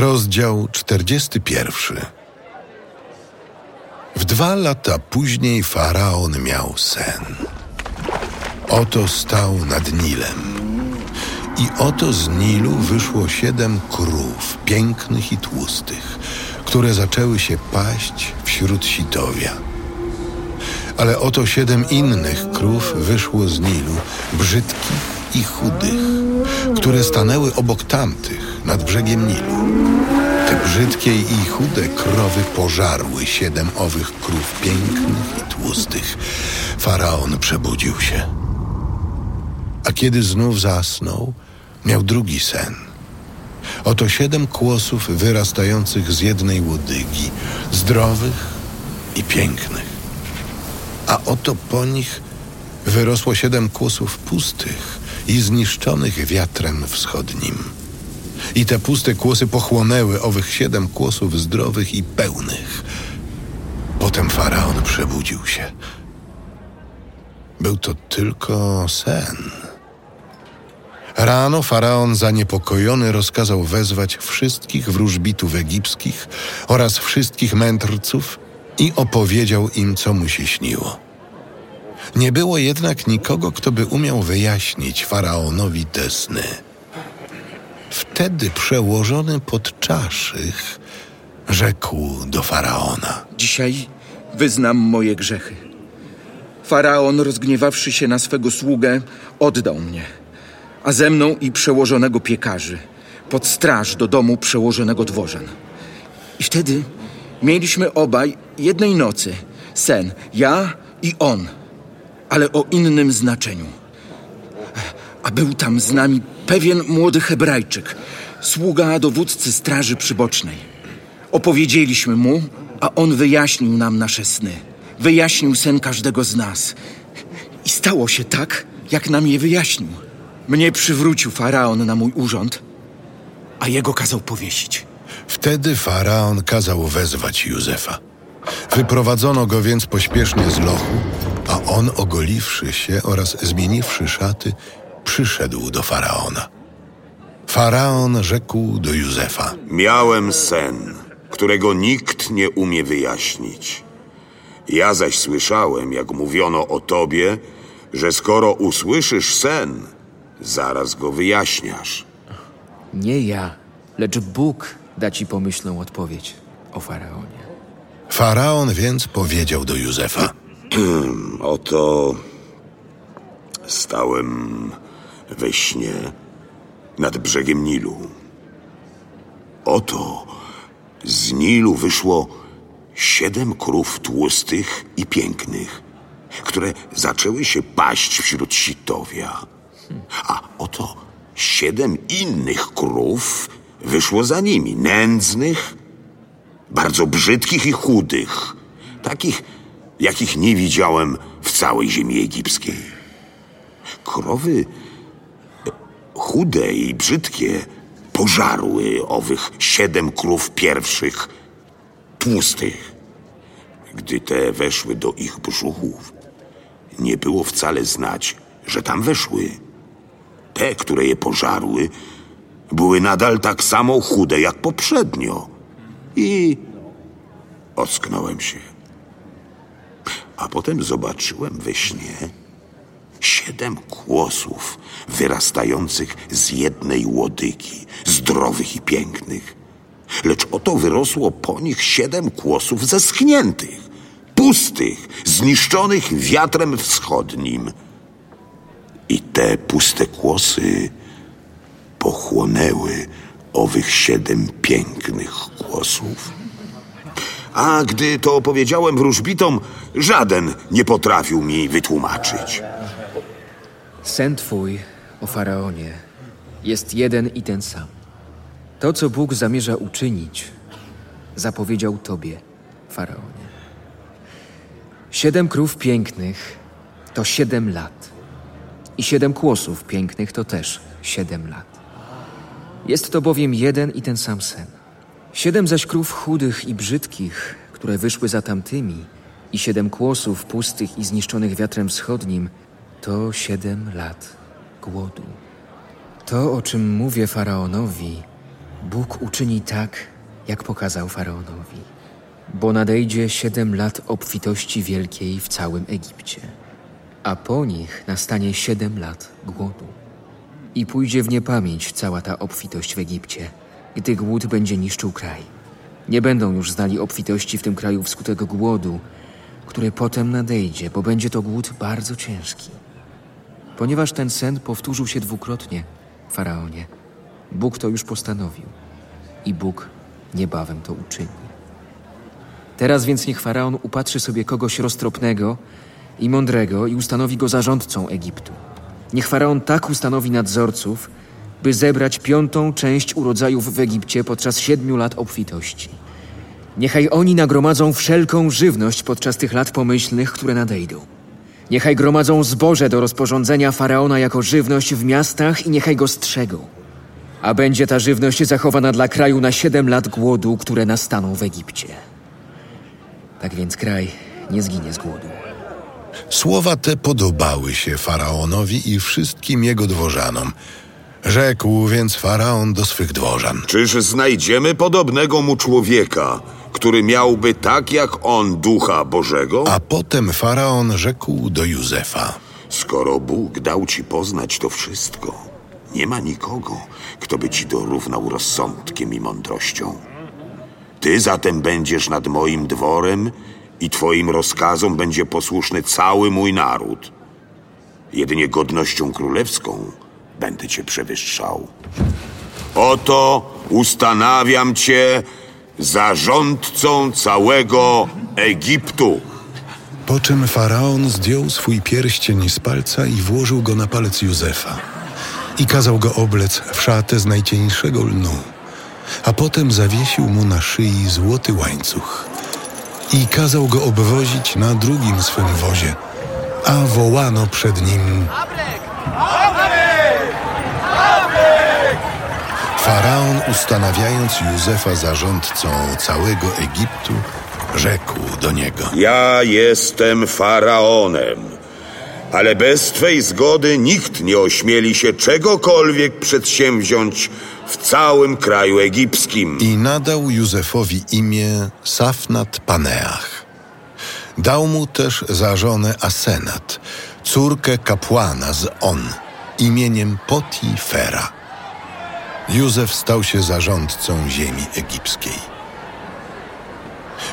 Rozdział 0.00 0.68
41. 0.72 2.06
W 4.16 4.24
dwa 4.24 4.54
lata 4.54 4.98
później 4.98 5.62
faraon 5.62 6.42
miał 6.42 6.74
sen. 6.76 7.24
Oto 8.68 9.08
stał 9.08 9.64
nad 9.64 9.92
Nilem. 9.92 10.60
I 11.58 11.68
oto 11.78 12.12
z 12.12 12.28
Nilu 12.28 12.70
wyszło 12.70 13.28
siedem 13.28 13.80
krów, 13.90 14.58
pięknych 14.64 15.32
i 15.32 15.36
tłustych, 15.36 16.18
które 16.64 16.94
zaczęły 16.94 17.38
się 17.38 17.58
paść 17.72 18.32
wśród 18.44 18.86
sitowia. 18.86 19.52
Ale 20.96 21.18
oto 21.18 21.46
siedem 21.46 21.90
innych 21.90 22.50
krów 22.50 22.94
wyszło 22.96 23.48
z 23.48 23.60
Nilu, 23.60 23.96
brzydkich 24.32 25.20
i 25.34 25.42
chudych, 25.42 26.00
które 26.76 27.04
stanęły 27.04 27.54
obok 27.54 27.84
tamtych 27.84 28.64
nad 28.64 28.84
brzegiem 28.84 29.28
Nilu. 29.28 29.56
Te 30.48 30.60
brzydkie 30.64 31.16
i 31.16 31.44
chude 31.44 31.88
krowy 31.88 32.40
pożarły 32.56 33.26
siedem 33.26 33.70
owych 33.76 34.20
krów 34.20 34.60
pięknych 34.62 35.38
i 35.38 35.52
tłustych. 35.52 36.18
Faraon 36.78 37.38
przebudził 37.38 38.00
się. 38.00 38.26
A 39.88 39.92
kiedy 39.92 40.22
znów 40.22 40.60
zasnął, 40.60 41.32
miał 41.84 42.02
drugi 42.02 42.40
sen. 42.40 42.74
Oto 43.84 44.08
siedem 44.08 44.46
kłosów 44.46 45.08
wyrastających 45.08 46.12
z 46.12 46.20
jednej 46.20 46.60
łodygi, 46.60 47.30
zdrowych 47.72 48.46
i 49.16 49.24
pięknych. 49.24 49.90
A 51.06 51.18
oto 51.24 51.54
po 51.54 51.84
nich 51.84 52.20
wyrosło 52.86 53.34
siedem 53.34 53.68
kłosów 53.68 54.18
pustych 54.18 54.99
i 55.28 55.40
zniszczonych 55.40 56.26
wiatrem 56.26 56.86
wschodnim. 56.86 57.58
I 58.54 58.66
te 58.66 58.78
puste 58.78 59.14
kłosy 59.14 59.46
pochłonęły 59.46 60.22
owych 60.22 60.52
siedem 60.54 60.88
kłosów 60.88 61.40
zdrowych 61.40 61.94
i 61.94 62.02
pełnych. 62.02 62.84
Potem 63.98 64.30
faraon 64.30 64.82
przebudził 64.82 65.46
się. 65.46 65.72
Był 67.60 67.76
to 67.76 67.94
tylko 67.94 68.86
sen. 68.88 69.36
Rano 71.16 71.62
faraon 71.62 72.16
zaniepokojony 72.16 73.12
rozkazał 73.12 73.64
wezwać 73.64 74.16
wszystkich 74.16 74.90
wróżbitów 74.90 75.54
egipskich 75.54 76.28
oraz 76.68 76.98
wszystkich 76.98 77.54
mędrców 77.54 78.38
i 78.78 78.92
opowiedział 78.96 79.68
im, 79.68 79.96
co 79.96 80.14
mu 80.14 80.28
się 80.28 80.46
śniło. 80.46 81.09
Nie 82.16 82.32
było 82.32 82.58
jednak 82.58 83.06
nikogo, 83.06 83.52
kto 83.52 83.72
by 83.72 83.86
umiał 83.86 84.22
wyjaśnić 84.22 85.04
faraonowi 85.04 85.86
te 85.86 86.10
sny. 86.10 86.42
Wtedy 87.90 88.50
przełożony 88.50 89.40
podczaszych 89.40 90.78
rzekł 91.48 92.26
do 92.26 92.42
faraona. 92.42 93.24
Dzisiaj 93.38 93.74
wyznam 94.34 94.76
moje 94.76 95.16
grzechy. 95.16 95.54
Faraon, 96.64 97.20
rozgniewawszy 97.20 97.92
się 97.92 98.08
na 98.08 98.18
swego 98.18 98.50
sługę, 98.50 99.00
oddał 99.38 99.74
mnie, 99.74 100.02
a 100.84 100.92
ze 100.92 101.10
mną 101.10 101.36
i 101.40 101.52
przełożonego 101.52 102.20
piekarzy, 102.20 102.78
pod 103.30 103.46
straż 103.46 103.96
do 103.96 104.08
domu 104.08 104.36
przełożonego 104.36 105.04
dworzan. 105.04 105.44
I 106.40 106.42
wtedy 106.42 106.82
mieliśmy 107.42 107.94
obaj 107.94 108.36
jednej 108.58 108.94
nocy 108.94 109.32
sen, 109.74 110.12
ja 110.34 110.72
i 111.02 111.14
on, 111.18 111.48
ale 112.30 112.52
o 112.52 112.64
innym 112.70 113.12
znaczeniu. 113.12 113.66
A 115.22 115.30
był 115.30 115.54
tam 115.54 115.80
z 115.80 115.92
nami 115.92 116.20
pewien 116.46 116.82
młody 116.88 117.20
Hebrajczyk, 117.20 117.96
sługa 118.40 118.98
dowódcy 118.98 119.52
straży 119.52 119.96
przybocznej. 119.96 120.56
Opowiedzieliśmy 121.32 122.16
mu, 122.16 122.42
a 122.80 122.94
on 122.94 123.16
wyjaśnił 123.16 123.72
nam 123.72 123.98
nasze 123.98 124.24
sny. 124.24 124.52
Wyjaśnił 124.98 125.54
sen 125.54 125.80
każdego 125.80 126.24
z 126.24 126.36
nas. 126.36 126.74
I 127.64 127.68
stało 127.68 128.08
się 128.08 128.24
tak, 128.24 128.66
jak 128.92 129.10
nam 129.10 129.26
je 129.26 129.38
wyjaśnił. 129.38 129.88
Mnie 130.48 130.72
przywrócił 130.72 131.30
faraon 131.30 131.86
na 131.86 131.94
mój 131.94 132.12
urząd, 132.14 132.62
a 133.60 133.68
jego 133.68 133.94
kazał 133.94 134.20
powiesić. 134.20 134.86
Wtedy 135.26 135.76
faraon 135.76 136.42
kazał 136.42 136.86
wezwać 136.86 137.46
Józefa. 137.46 137.98
Wyprowadzono 138.76 139.46
go 139.46 139.62
więc 139.62 139.86
pośpiesznie 139.86 140.50
z 140.50 140.58
lochu, 140.58 140.96
a 141.50 141.62
on, 141.62 141.90
ogoliwszy 141.96 142.72
się 142.72 143.00
oraz 143.02 143.36
zmieniwszy 143.42 144.08
szaty, 144.08 144.52
przyszedł 145.04 145.70
do 145.70 145.82
faraona. 145.82 146.48
Faraon 147.46 148.22
rzekł 148.22 148.78
do 148.78 148.92
Józefa: 148.92 149.54
Miałem 149.66 150.32
sen, 150.32 150.94
którego 151.30 151.74
nikt 151.74 152.30
nie 152.30 152.50
umie 152.50 152.84
wyjaśnić. 152.84 153.82
Ja 154.68 154.94
zaś 154.94 155.18
słyszałem, 155.18 155.92
jak 155.92 156.12
mówiono 156.12 156.68
o 156.68 156.80
tobie, 156.80 157.38
że 157.92 158.12
skoro 158.12 158.52
usłyszysz 158.52 159.34
sen, 159.34 159.82
zaraz 160.40 160.94
go 160.94 161.12
wyjaśniasz. 161.12 162.04
Nie 162.94 163.20
ja, 163.20 163.54
lecz 163.98 164.18
Bóg 164.18 164.74
da 164.98 165.10
ci 165.10 165.26
pomyślną 165.26 165.80
odpowiedź 165.80 166.34
o 166.72 166.80
faraonie. 166.80 167.40
Faraon 168.10 168.74
więc 168.74 169.08
powiedział 169.08 169.64
do 169.64 169.74
Józefa: 169.76 170.39
Oto 171.40 172.14
stałem 173.66 174.70
we 175.30 175.52
śnie 175.52 175.92
nad 176.98 177.18
brzegiem 177.18 177.64
Nilu. 177.64 177.96
Oto 179.64 180.26
z 181.04 181.32
Nilu 181.32 181.74
wyszło 181.74 182.28
siedem 182.94 183.54
krów 183.54 183.98
tłustych 183.98 184.84
i 184.96 185.06
pięknych, 185.06 185.82
które 186.44 186.72
zaczęły 186.92 187.44
się 187.44 187.62
paść 187.62 188.20
wśród 188.20 188.54
sitowia. 188.54 189.46
A 190.22 190.40
oto 190.58 190.96
siedem 191.34 192.08
innych 192.08 192.74
krów 192.74 193.48
wyszło 193.80 194.24
za 194.24 194.40
nimi, 194.40 194.76
nędznych, 194.76 195.74
bardzo 196.70 197.06
brzydkich 197.06 197.66
i 197.66 197.72
chudych, 197.72 198.56
takich, 199.02 199.42
jakich 200.00 200.36
nie 200.36 200.56
widziałem 200.56 201.18
w 201.42 201.52
całej 201.52 201.90
ziemi 201.90 202.20
egipskiej. 202.20 202.76
Krowy 204.04 204.64
e, 205.66 205.70
chude 206.14 206.72
i 206.72 206.94
brzydkie 206.94 207.60
pożarły 208.12 209.08
owych 209.08 209.50
siedem 209.58 210.12
krów 210.12 210.50
pierwszych, 210.50 211.28
tłustych. 212.18 212.94
Gdy 213.94 214.20
te 214.20 214.52
weszły 214.52 214.94
do 214.94 215.12
ich 215.12 215.38
brzuchów, 215.38 216.12
nie 216.98 217.16
było 217.16 217.44
wcale 217.44 217.84
znać, 217.84 218.36
że 218.66 218.82
tam 218.82 219.02
weszły. 219.02 219.50
Te, 220.54 220.74
które 220.74 221.04
je 221.04 221.16
pożarły, 221.16 221.88
były 222.72 223.00
nadal 223.00 223.40
tak 223.40 223.64
samo 223.64 224.00
chude 224.00 224.40
jak 224.40 224.54
poprzednio. 224.54 225.48
I 226.16 226.56
ocknąłem 227.76 228.40
się. 228.40 228.58
A 230.40 230.48
potem 230.48 230.82
zobaczyłem 230.82 231.58
we 231.58 231.74
śnie 231.74 232.28
siedem 233.20 233.76
kłosów 233.76 234.78
wyrastających 235.08 236.16
z 236.30 236.50
jednej 236.50 237.06
łodygi, 237.06 237.86
zdrowych 238.06 238.76
i 238.76 238.80
pięknych. 238.80 239.56
Lecz 240.24 240.46
oto 240.50 240.76
wyrosło 240.76 241.30
po 241.30 241.60
nich 241.60 241.82
siedem 241.82 242.30
kłosów 242.30 242.86
zeschniętych, 242.86 243.90
pustych, 244.34 245.08
zniszczonych 245.24 246.14
wiatrem 246.18 246.78
wschodnim. 246.78 247.72
I 249.08 249.20
te 249.20 249.58
puste 249.58 250.06
kłosy 250.06 250.90
pochłonęły 251.98 253.06
owych 253.52 253.94
siedem 253.94 254.48
pięknych 254.62 255.34
kłosów. 255.58 256.39
A 257.54 257.82
gdy 257.84 258.18
to 258.18 258.36
opowiedziałem 258.36 258.96
wróżbitom, 258.96 259.60
żaden 259.94 260.54
nie 260.70 260.84
potrafił 260.84 261.42
mi 261.42 261.68
wytłumaczyć. 261.68 262.62
Sen 264.02 264.36
twój 264.36 264.78
o 265.20 265.26
faraonie 265.26 265.92
jest 266.64 266.94
jeden 266.94 267.28
i 267.28 267.42
ten 267.42 267.62
sam. 267.62 267.86
To, 268.80 268.92
co 268.92 269.10
Bóg 269.10 269.34
zamierza 269.34 269.76
uczynić, 269.76 270.44
zapowiedział 271.36 271.98
tobie, 271.98 272.40
faraonie. 272.88 273.50
Siedem 275.10 275.48
krów 275.48 275.76
pięknych 275.76 276.58
to 277.14 277.24
siedem 277.24 277.72
lat. 277.72 278.10
I 278.98 279.02
siedem 279.02 279.32
kłosów 279.32 279.84
pięknych 279.84 280.32
to 280.32 280.44
też 280.44 280.80
siedem 281.02 281.50
lat. 281.50 281.80
Jest 282.86 283.10
to 283.10 283.20
bowiem 283.20 283.54
jeden 283.54 283.90
i 283.90 284.02
ten 284.02 284.16
sam 284.16 284.40
sen. 284.40 284.79
Siedem 285.32 285.68
zaś 285.68 285.86
krów 285.86 286.12
chudych 286.12 286.68
i 286.68 286.74
brzydkich, 286.74 287.54
które 287.72 287.98
wyszły 287.98 288.28
za 288.28 288.42
tamtymi, 288.42 289.04
i 289.52 289.58
siedem 289.58 289.90
kłosów 289.90 290.44
pustych 290.44 290.98
i 290.98 291.04
zniszczonych 291.04 291.54
wiatrem 291.54 291.88
wschodnim, 291.88 292.48
to 293.00 293.32
siedem 293.32 293.90
lat 293.94 294.36
głodu. 294.82 295.22
To, 296.26 296.52
o 296.52 296.62
czym 296.62 296.96
mówię 296.96 297.26
faraonowi, 297.26 298.22
Bóg 298.90 299.22
uczyni 299.22 299.60
tak, 299.60 299.96
jak 300.48 300.64
pokazał 300.64 301.08
faraonowi, 301.08 301.80
bo 302.54 302.72
nadejdzie 302.72 303.28
siedem 303.28 303.74
lat 303.74 304.00
obfitości 304.06 304.82
wielkiej 304.82 305.40
w 305.40 305.48
całym 305.48 305.84
Egipcie, 305.88 306.40
a 307.22 307.36
po 307.36 307.64
nich 307.64 308.04
nastanie 308.06 308.54
siedem 308.54 308.98
lat 308.98 309.28
głodu. 309.46 309.86
I 310.74 310.86
pójdzie 310.86 311.22
w 311.22 311.28
niepamięć 311.28 311.92
cała 311.92 312.22
ta 312.22 312.38
obfitość 312.38 312.94
w 312.94 312.98
Egipcie, 312.98 313.50
gdy 313.94 314.16
głód 314.16 314.46
będzie 314.46 314.76
niszczył 314.76 315.12
kraj. 315.12 315.42
Nie 316.08 316.22
będą 316.22 316.52
już 316.52 316.72
znali 316.72 316.98
obfitości 316.98 317.58
w 317.58 317.62
tym 317.62 317.74
kraju 317.74 318.02
wskutek 318.02 318.44
głodu, 318.44 319.00
który 319.66 319.92
potem 319.92 320.30
nadejdzie, 320.30 320.90
bo 320.90 321.02
będzie 321.02 321.30
to 321.30 321.42
głód 321.42 321.72
bardzo 321.80 322.16
ciężki. 322.16 322.70
Ponieważ 323.76 324.12
ten 324.12 324.30
sen 324.30 324.60
powtórzył 324.60 325.06
się 325.06 325.20
dwukrotnie, 325.20 325.84
faraonie, 326.30 326.86
Bóg 327.52 327.78
to 327.78 327.88
już 327.88 328.04
postanowił 328.04 328.66
i 329.44 329.54
Bóg 329.54 329.88
niebawem 330.34 330.82
to 330.82 330.92
uczyni. 330.92 331.28
Teraz 332.76 333.04
więc 333.04 333.26
niech 333.26 333.40
faraon 333.40 333.78
upatrzy 333.82 334.20
sobie 334.20 334.44
kogoś 334.44 334.78
roztropnego 334.78 335.56
i 336.18 336.28
mądrego 336.28 336.86
i 336.86 336.94
ustanowi 336.94 337.36
go 337.36 337.48
zarządcą 337.48 338.08
Egiptu. 338.08 338.52
Niech 339.12 339.28
faraon 339.28 339.60
tak 339.60 339.90
ustanowi 339.90 340.30
nadzorców, 340.30 341.10
by 341.62 341.74
zebrać 341.74 342.18
piątą 342.18 342.72
część 342.72 343.16
urodzajów 343.16 343.74
w 343.74 343.80
Egipcie 343.80 344.24
podczas 344.24 344.58
siedmiu 344.58 344.96
lat 344.96 345.14
obfitości. 345.16 345.88
Niechaj 346.78 347.08
oni 347.10 347.34
nagromadzą 347.34 347.92
wszelką 347.92 348.50
żywność 348.50 349.02
podczas 349.02 349.36
tych 349.36 349.52
lat 349.52 349.70
pomyślnych, 349.70 350.32
które 350.32 350.54
nadejdą. 350.54 351.00
Niechaj 351.70 351.96
gromadzą 351.96 352.44
zboże 352.44 352.88
do 352.88 353.00
rozporządzenia 353.00 353.72
faraona 353.72 354.18
jako 354.18 354.42
żywność 354.42 354.94
w 354.94 355.04
miastach 355.04 355.66
i 355.66 355.70
niechaj 355.70 355.96
go 355.96 356.08
strzegą. 356.08 356.66
A 357.42 357.54
będzie 357.54 357.86
ta 357.86 357.98
żywność 357.98 358.44
zachowana 358.46 358.92
dla 358.92 359.08
kraju 359.08 359.40
na 359.40 359.52
siedem 359.52 359.88
lat 359.88 360.08
głodu, 360.08 360.56
które 360.56 360.86
nastaną 360.86 361.34
w 361.34 361.42
Egipcie. 361.42 361.88
Tak 363.40 363.54
więc 363.54 363.76
kraj 363.76 364.08
nie 364.50 364.62
zginie 364.62 364.92
z 364.92 364.98
głodu. 364.98 365.28
Słowa 366.30 366.76
te 366.76 366.96
podobały 366.96 367.74
się 367.74 367.96
faraonowi 367.98 368.92
i 368.92 369.00
wszystkim 369.00 369.64
jego 369.64 369.86
dworzanom. 369.86 370.52
Rzekł 371.24 371.86
więc 371.86 372.16
faraon 372.16 372.72
do 372.74 372.84
swych 372.84 373.12
dworzan. 373.12 373.62
Czyż 373.66 373.92
znajdziemy 373.92 374.74
podobnego 374.74 375.42
mu 375.42 375.56
człowieka, 375.56 376.40
który 376.72 377.02
miałby 377.02 377.54
tak 377.54 377.92
jak 377.92 378.10
on 378.22 378.56
ducha 378.56 379.04
Bożego? 379.04 379.64
A 379.68 379.80
potem 379.80 380.32
faraon 380.32 380.98
rzekł 380.98 381.50
do 381.50 381.64
Józefa. 381.64 382.34
Skoro 382.68 383.20
Bóg 383.20 383.60
dał 383.60 383.86
ci 383.86 384.04
poznać 384.04 384.58
to 384.58 384.68
wszystko, 384.68 385.44
nie 385.94 386.06
ma 386.06 386.20
nikogo, 386.20 386.76
kto 387.20 387.38
by 387.38 387.48
ci 387.48 387.66
dorównał 387.66 388.28
rozsądkiem 388.28 389.14
i 389.14 389.20
mądrością. 389.20 389.98
Ty 391.00 391.20
zatem 391.20 391.60
będziesz 391.60 392.08
nad 392.08 392.26
moim 392.26 392.66
dworem 392.66 393.30
i 393.80 393.90
twoim 393.90 394.30
rozkazom 394.30 394.96
będzie 394.96 395.26
posłuszny 395.26 395.82
cały 395.82 396.30
mój 396.30 396.52
naród. 396.52 397.12
Jedynie 398.12 398.48
godnością 398.48 399.12
królewską 399.12 399.90
będę 400.40 400.68
cię 400.68 400.84
przewyższał. 400.84 401.66
Oto 402.74 403.50
ustanawiam 403.68 404.74
cię 404.74 405.22
zarządcą 405.78 407.12
całego 407.12 408.08
Egiptu. 408.36 409.20
Po 410.06 410.20
czym 410.20 410.48
faraon 410.48 411.10
zdjął 411.10 411.50
swój 411.50 411.80
pierścień 411.80 412.48
z 412.48 412.60
palca 412.60 413.06
i 413.06 413.12
włożył 413.12 413.62
go 413.62 413.74
na 413.74 413.86
palec 413.86 414.22
Józefa. 414.22 414.76
I 415.58 415.66
kazał 415.66 415.98
go 415.98 416.14
oblec 416.14 416.62
w 416.72 416.82
szatę 416.82 417.20
z 417.20 417.26
najcieńszego 417.26 418.02
lnu. 418.02 418.36
A 419.24 419.32
potem 419.32 419.72
zawiesił 419.72 420.24
mu 420.28 420.44
na 420.44 420.60
szyi 420.60 421.08
złoty 421.08 421.52
łańcuch. 421.52 422.24
I 423.12 423.26
kazał 423.26 423.68
go 423.68 423.84
obwozić 423.84 424.56
na 424.56 424.74
drugim 424.74 425.22
swym 425.22 425.46
wozie. 425.46 425.94
A 426.66 426.74
wołano 426.74 427.46
przed 427.46 427.82
nim 427.82 428.26
Faraon, 432.84 433.40
ustanawiając 433.50 434.32
Józefa 434.40 434.94
zarządcą 434.94 435.68
całego 435.98 436.46
Egiptu, 436.56 437.12
rzekł 437.76 438.20
do 438.40 438.50
niego: 438.50 438.84
Ja 438.94 439.42
jestem 439.42 440.26
faraonem, 440.26 441.38
ale 442.32 442.56
bez 442.56 442.92
twej 442.92 443.22
zgody 443.22 443.78
nikt 443.78 444.20
nie 444.20 444.38
ośmieli 444.38 444.94
się 444.94 445.12
czegokolwiek 445.12 446.18
przedsięwziąć 446.18 447.30
w 447.66 447.76
całym 447.76 448.36
kraju 448.36 448.78
egipskim. 448.78 449.58
I 449.58 449.76
nadał 449.76 450.30
Józefowi 450.30 451.04
imię 451.12 451.70
Safnat 451.84 452.60
Paneach. 452.60 453.46
Dał 454.38 454.66
mu 454.66 454.86
też 454.86 455.24
za 455.28 455.56
żonę 455.56 455.94
Asenat, 456.00 456.80
córkę 457.24 457.78
kapłana 457.78 458.52
z 458.52 458.66
On, 458.80 459.08
imieniem 459.58 460.18
Potifera. 460.26 461.39
Józef 462.48 462.94
stał 462.94 463.24
się 463.24 463.42
zarządcą 463.42 464.28
ziemi 464.28 464.66
egipskiej. 464.74 465.38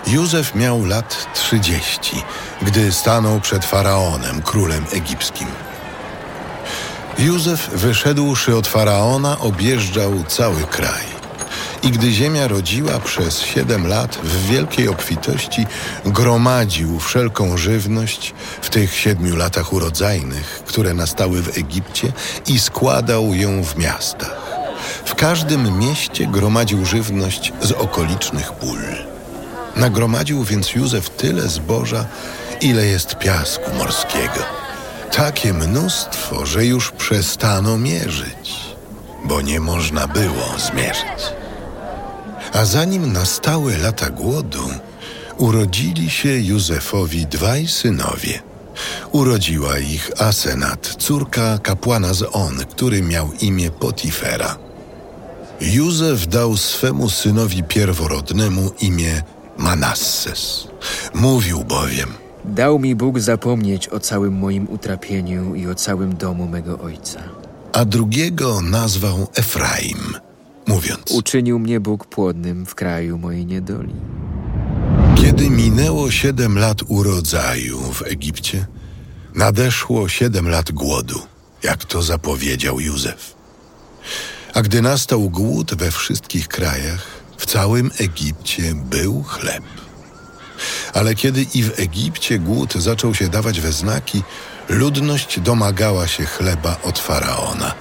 Józef 0.08 0.56
miał 0.56 0.86
lat 0.86 1.28
trzydzieści, 1.34 2.24
gdy 2.62 2.92
stanął 2.92 3.40
przed 3.40 3.66
faraonem, 3.66 4.42
królem 4.42 4.86
egipskim. 4.94 5.48
Józef, 7.20 7.70
wyszedłszy 7.70 8.56
od 8.56 8.68
faraona, 8.68 9.40
objeżdżał 9.40 10.24
cały 10.28 10.62
kraj. 10.62 11.18
I 11.84 11.92
gdy 11.92 12.12
ziemia 12.12 12.48
rodziła 12.48 13.00
przez 13.00 13.42
siedem 13.42 13.88
lat 13.88 14.16
w 14.24 14.48
wielkiej 14.48 14.88
obfitości, 14.88 15.66
gromadził 16.06 17.00
wszelką 17.00 17.58
żywność 17.58 18.34
w 18.62 18.70
tych 18.70 18.96
siedmiu 18.96 19.36
latach 19.36 19.74
urodzajnych, 19.74 20.64
które 20.66 20.94
nastały 20.94 21.42
w 21.42 21.58
Egipcie, 21.58 22.12
i 22.48 22.60
składał 22.60 23.34
ją 23.34 23.64
w 23.64 23.78
miastach. 23.78 24.47
W 25.08 25.16
każdym 25.16 25.80
mieście 25.80 26.28
gromadził 26.28 26.86
żywność 26.86 27.54
z 27.62 27.72
okolicznych 27.72 28.52
pól. 28.52 28.80
Nagromadził 29.76 30.44
więc 30.44 30.76
Józef 30.76 31.10
tyle 31.10 31.50
zboża, 31.50 32.06
ile 32.62 32.86
jest 32.86 33.16
piasku 33.16 33.72
morskiego. 33.78 34.46
Takie 35.12 35.54
mnóstwo, 35.54 36.46
że 36.46 36.66
już 36.66 36.92
przestano 36.92 37.78
mierzyć, 37.78 38.56
bo 39.26 39.42
nie 39.42 39.60
można 39.60 40.08
było 40.08 40.46
zmierzyć. 40.58 41.34
A 42.54 42.66
zanim 42.66 43.14
nastały 43.14 43.78
lata 43.78 44.10
głodu, 44.10 44.70
urodzili 45.38 46.10
się 46.10 46.30
Józefowi 46.30 47.26
dwaj 47.26 47.68
synowie. 47.68 48.40
Urodziła 49.12 49.80
ich 49.80 50.12
Asenat, 50.22 50.96
córka 51.00 51.58
kapłana 51.58 52.14
z 52.14 52.24
On, 52.32 52.66
który 52.72 53.02
miał 53.02 53.32
imię 53.42 53.72
Potifera. 53.72 54.67
Józef 55.62 56.28
dał 56.28 56.58
swemu 56.58 57.10
synowi 57.10 57.64
pierworodnemu 57.64 58.72
imię 58.80 59.22
Manasses. 59.58 60.68
Mówił 61.14 61.64
bowiem: 61.64 62.10
Dał 62.46 62.80
mi 62.80 62.96
Bóg 62.96 63.20
zapomnieć 63.20 63.90
o 63.90 64.00
całym 64.00 64.34
moim 64.34 64.70
utrapieniu 64.70 65.56
i 65.56 65.68
o 65.68 65.76
całym 65.76 66.18
domu 66.18 66.48
mego 66.48 66.80
ojca. 66.80 67.24
A 67.74 67.86
drugiego 67.86 68.62
nazwał 68.62 69.28
Efraim, 69.36 69.98
mówiąc: 70.68 71.12
Uczynił 71.12 71.60
mnie 71.60 71.80
Bóg 71.80 72.06
płodnym 72.06 72.66
w 72.66 72.76
kraju 72.76 73.18
mojej 73.18 73.46
niedoli. 73.46 73.94
Kiedy 75.16 75.50
minęło 75.50 76.12
siedem 76.12 76.58
lat 76.58 76.78
urodzaju 76.88 77.80
w 77.80 78.02
Egipcie, 78.02 78.68
nadeszło 79.36 80.10
siedem 80.10 80.50
lat 80.50 80.72
głodu, 80.72 81.20
jak 81.64 81.86
to 81.86 82.02
zapowiedział 82.02 82.80
Józef. 82.80 83.37
A 84.58 84.62
gdy 84.62 84.82
nastał 84.82 85.30
głód 85.30 85.76
we 85.76 85.92
wszystkich 85.92 86.48
krajach, 86.48 87.08
w 87.38 87.46
całym 87.46 87.92
Egipcie 88.00 88.64
był 88.76 89.24
chleb. 89.24 89.64
Ale 90.94 91.16
kiedy 91.16 91.46
i 91.54 91.64
w 91.64 91.80
Egipcie 91.80 92.40
głód 92.40 92.74
zaczął 92.74 93.16
się 93.16 93.28
dawać 93.30 93.62
we 93.62 93.72
znaki, 93.72 94.24
ludność 94.70 95.40
domagała 95.40 96.08
się 96.08 96.26
chleba 96.26 96.78
od 96.84 97.00
faraona. 97.00 97.74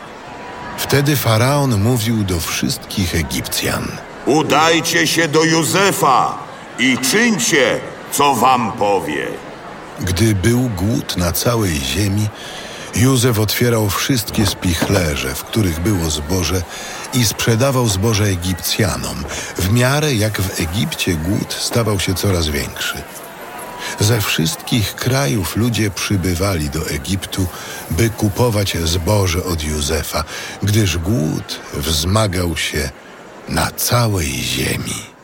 Wtedy 0.78 1.16
faraon 1.16 1.82
mówił 1.82 2.24
do 2.24 2.40
wszystkich 2.40 3.14
Egipcjan: 3.14 3.88
Udajcie 4.26 5.06
się 5.06 5.28
do 5.28 5.44
Józefa 5.44 6.38
i 6.78 6.98
czyńcie, 6.98 7.80
co 8.12 8.34
wam 8.34 8.72
powie. 8.72 9.26
Gdy 10.00 10.34
był 10.34 10.70
głód 10.76 11.16
na 11.16 11.32
całej 11.32 11.74
ziemi, 11.80 12.28
Józef 12.96 13.38
otwierał 13.38 13.90
wszystkie 13.90 14.46
spichlerze, 14.46 15.34
w 15.34 15.44
których 15.44 15.80
było 15.80 16.10
zboże 16.10 16.62
i 17.14 17.24
sprzedawał 17.24 17.88
zboże 17.88 18.24
Egipcjanom, 18.24 19.24
w 19.58 19.72
miarę 19.72 20.14
jak 20.14 20.40
w 20.40 20.60
Egipcie 20.60 21.14
głód 21.14 21.56
stawał 21.60 22.00
się 22.00 22.14
coraz 22.14 22.48
większy. 22.48 23.02
Ze 24.00 24.20
wszystkich 24.20 24.94
krajów 24.94 25.56
ludzie 25.56 25.90
przybywali 25.90 26.70
do 26.70 26.90
Egiptu, 26.90 27.46
by 27.90 28.10
kupować 28.10 28.76
zboże 28.84 29.44
od 29.44 29.64
Józefa, 29.64 30.24
gdyż 30.62 30.98
głód 30.98 31.60
wzmagał 31.74 32.56
się 32.56 32.90
na 33.48 33.70
całej 33.70 34.32
ziemi. 34.32 35.15